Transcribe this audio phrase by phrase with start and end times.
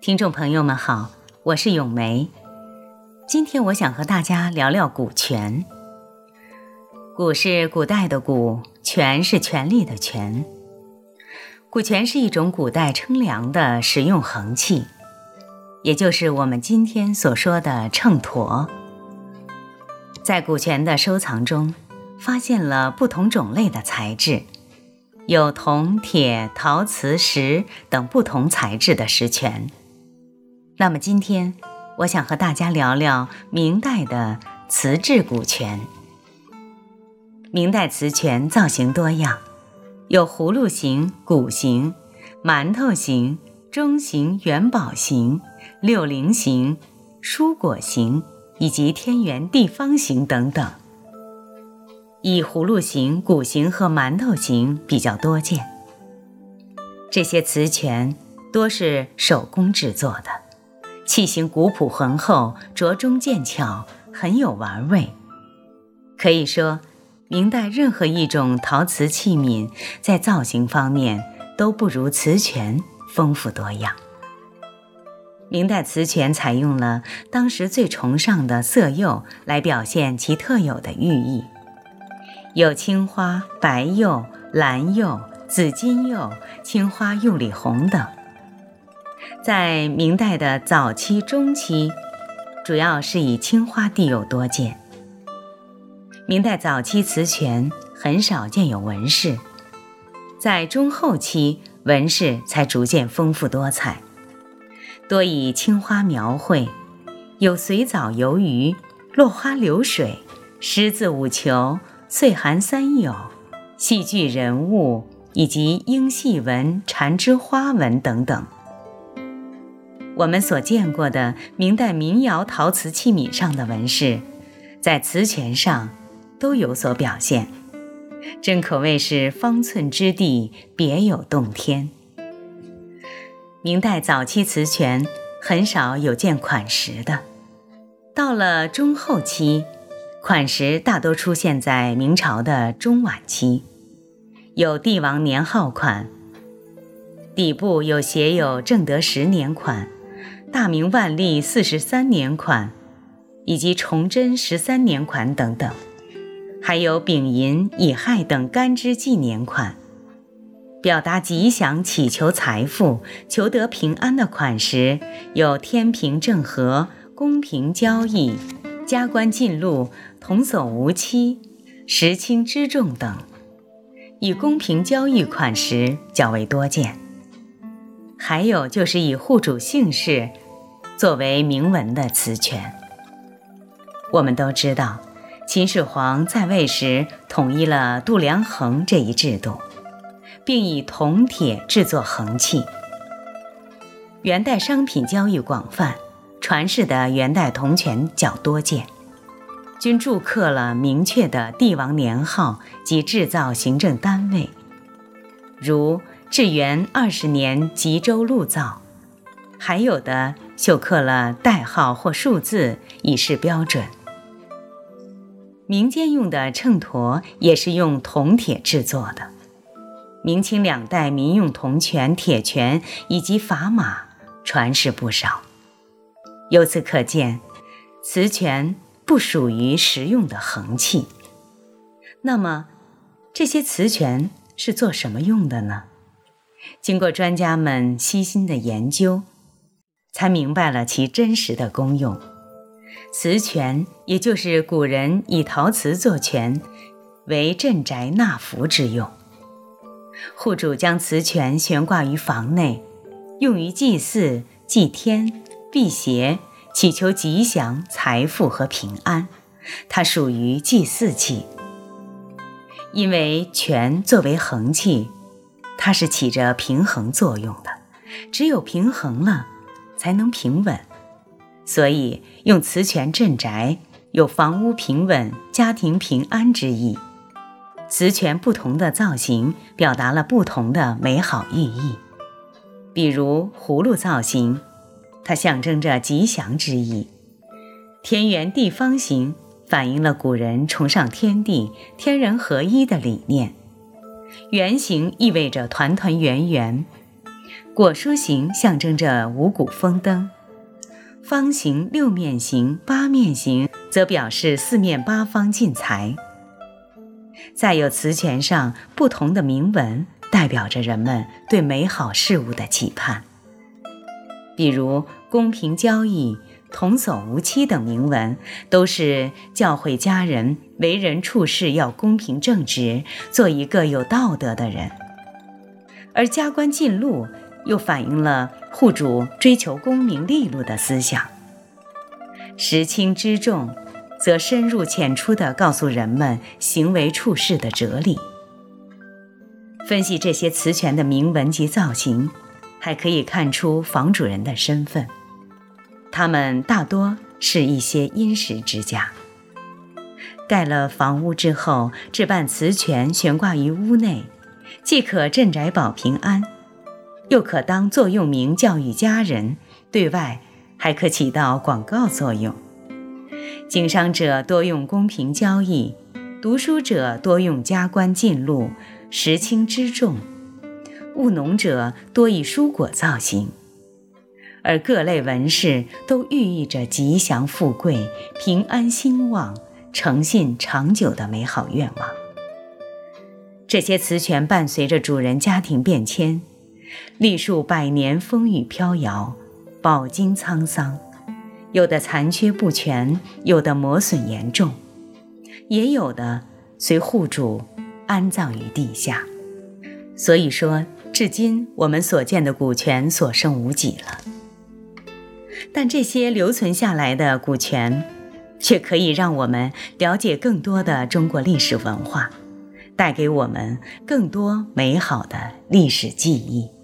[0.00, 1.10] 听众朋友们好，
[1.42, 2.30] 我是咏梅。
[3.28, 5.66] 今天我想和大家聊聊股权。
[7.14, 10.46] 股是古代的股，权是权力的权。
[11.68, 14.86] 股权是一种古代称量的实用衡器，
[15.82, 18.70] 也就是我们今天所说的秤砣。
[20.22, 21.74] 在股权的收藏中，
[22.18, 24.44] 发现了不同种类的材质，
[25.26, 29.70] 有铜、铁、陶瓷、石等不同材质的石权。
[30.80, 31.52] 那么今天，
[31.98, 35.78] 我想和大家聊聊明代的瓷质古泉。
[37.52, 39.36] 明代瓷权造型多样，
[40.08, 41.94] 有葫芦形、鼓形、
[42.42, 43.38] 馒头形、
[43.70, 45.42] 中型、元宝形、
[45.82, 46.78] 六棱形、
[47.22, 48.22] 蔬果形
[48.58, 50.66] 以及天圆地方形等等。
[52.22, 55.62] 以葫芦形、鼓形和馒头形比较多见。
[57.10, 58.16] 这些瓷权
[58.50, 60.39] 多是手工制作的。
[61.10, 63.84] 器型古朴浑厚，着中见巧，
[64.14, 65.12] 很有玩味。
[66.16, 66.78] 可以说，
[67.26, 69.68] 明代任何一种陶瓷器皿
[70.00, 71.24] 在造型方面
[71.58, 72.78] 都不如瓷泉
[73.12, 73.92] 丰富多样。
[75.48, 81.42] 明代瓷泉采用了当时最崇尚的色釉来表现其特有的寓意，
[82.54, 86.30] 有青花、白釉、蓝釉、紫金釉、
[86.62, 88.06] 青花釉里红等。
[89.42, 91.90] 在明代的早期、中期，
[92.64, 94.80] 主要是以青花地釉多见。
[96.26, 99.38] 明代早期瓷泉很少见有纹饰，
[100.38, 104.02] 在中后期纹饰才逐渐丰富多彩，
[105.08, 106.68] 多以青花描绘，
[107.38, 108.76] 有水藻游鱼、
[109.14, 110.18] 落花流水、
[110.60, 113.14] 狮子舞球、岁寒三友、
[113.76, 118.46] 戏剧人物以及鹰戏纹、缠枝花纹等等。
[120.16, 124.20] 我们所见过的明代民窑陶瓷器皿上的纹饰，
[124.80, 125.88] 在瓷泉上
[126.38, 127.48] 都有所表现，
[128.42, 131.88] 真可谓是方寸之地，别有洞天。
[133.62, 135.06] 明代早期瓷泉
[135.42, 137.20] 很少有见款石的，
[138.14, 139.64] 到了中后期，
[140.22, 143.64] 款石大多出现在明朝的中晚期，
[144.54, 146.08] 有帝王年号款，
[147.34, 149.88] 底部有写有正德十年款。
[150.52, 152.72] 大明万历四十三年款，
[153.46, 155.72] 以及崇祯十三年款等等，
[156.60, 159.76] 还有丙寅、乙亥等干支纪年款，
[160.82, 164.98] 表达吉祥、祈求财富、求得平安的款式
[165.34, 168.34] 有天平正和、公平交易、
[168.86, 169.90] 加官进禄、
[170.20, 171.38] 童叟无欺、
[171.86, 173.16] 时轻之重等，
[174.20, 176.99] 以公平交易款式较为多见。
[178.22, 180.28] 还有就是以户主姓氏
[180.98, 182.74] 作为铭文的瓷权。
[184.12, 185.00] 我们都知道，
[185.48, 189.58] 秦始皇在位时统一了度量衡这一制度，
[190.44, 192.62] 并以铜铁制作衡器。
[194.20, 195.94] 元代商品交易广泛，
[196.42, 198.86] 传世的元代铜权较多见，
[199.80, 204.50] 均铸刻了明确的帝王年号及制造行政单位，
[205.58, 206.02] 如。
[206.30, 208.82] 至元二十年吉州路造，
[209.58, 213.84] 还有的绣刻了代号或数字以示标准。
[215.66, 219.30] 民间用的秤砣也是用铜铁制作的。
[220.22, 224.02] 明清两代民用铜权、铁权以及砝码
[224.44, 225.42] 传世不少。
[226.50, 227.40] 由此可见，
[228.04, 231.08] 瓷权不属于实用的衡器。
[232.22, 232.66] 那么，
[233.32, 235.84] 这些瓷权是做什么用的呢？
[236.80, 239.22] 经过专家们悉心的研究，
[240.12, 242.18] 才明白了其真实的功用。
[243.12, 246.60] 瓷权，也就是古人以陶瓷做权，
[247.26, 249.10] 为镇宅纳福之用。
[250.36, 252.82] 户主将瓷权悬挂于房内，
[253.40, 255.42] 用于祭祀、祭天、
[255.72, 256.38] 辟邪、
[256.74, 259.28] 祈求吉祥、财富和平安。
[259.88, 261.46] 它属于祭祀器，
[262.92, 265.08] 因为权作为衡器。
[265.82, 267.70] 它是起着平衡作用的，
[268.30, 269.46] 只有平衡了，
[269.96, 270.78] 才能平稳。
[271.64, 273.78] 所以用磁泉镇宅，
[274.12, 276.98] 有房屋平稳、家庭平安之意。
[277.88, 281.96] 磁泉不同的造型，表达了不同的美好寓意。
[282.92, 284.60] 比如葫芦造型，
[285.24, 287.06] 它象征着吉祥之意；
[288.02, 289.34] 天圆地方形，
[289.66, 293.54] 反映了古人崇尚天地、天人合一的理念。
[294.50, 296.84] 圆形意味着团团圆圆，
[297.74, 300.30] 果蔬形象征着五谷丰登，
[301.22, 306.16] 方形、六面形、八面形则表示四面八方进财。
[307.54, 313.24] 再有词权上不同的铭文，代表着人们对美好事物的期盼。
[314.56, 316.36] 比如公平交易、
[316.70, 318.36] 童叟无欺等铭文，
[318.68, 324.90] 都是教诲家人为人处事要公平正直，做一个有道德的人。
[326.12, 327.28] 而加官进禄，
[327.66, 331.22] 又反映了户主追求功名利禄的思想。
[332.56, 333.74] 识轻知重。
[334.22, 338.18] 则深入浅出地告诉人们行为处事的哲理。
[339.88, 342.28] 分析这些词权的铭文及造型，
[342.78, 345.06] 还可以看出房主人的身份。
[346.12, 349.10] 他们大多是一些殷实之家。
[350.50, 354.24] 盖了房屋之后，置办瓷泉悬挂于屋内，
[354.82, 356.42] 既可镇宅保平安，
[357.28, 359.56] 又可当座右铭教育家人，
[359.92, 360.40] 对外
[360.76, 362.52] 还可起到广告作用。
[363.68, 365.94] 经商者多用公平交易，
[366.42, 368.70] 读书者多用加官进禄、
[369.08, 370.16] 识轻知重，
[371.14, 373.50] 务农者多以蔬果造型，
[374.64, 378.08] 而各类纹饰都寓意着吉祥富贵、
[378.44, 379.56] 平安兴旺、
[379.92, 382.08] 诚信长久的美好愿望。
[383.66, 386.40] 这些词权伴随着主人家庭变迁，
[387.18, 389.36] 历数百年风雨飘摇，
[389.80, 390.98] 饱经沧桑。
[391.72, 394.72] 有的残缺不全，有的磨损严重，
[395.68, 396.42] 也有的
[396.78, 397.62] 随户主
[398.08, 399.24] 安葬于地下。
[400.16, 404.18] 所以说，至今我们所见的古泉所剩无几了。
[405.72, 408.04] 但这些留存下来的古泉，
[408.60, 412.30] 却可以让我们了解更多的中国历史文化，
[412.94, 415.36] 带给我们更多美好的
[415.68, 416.79] 历史记忆。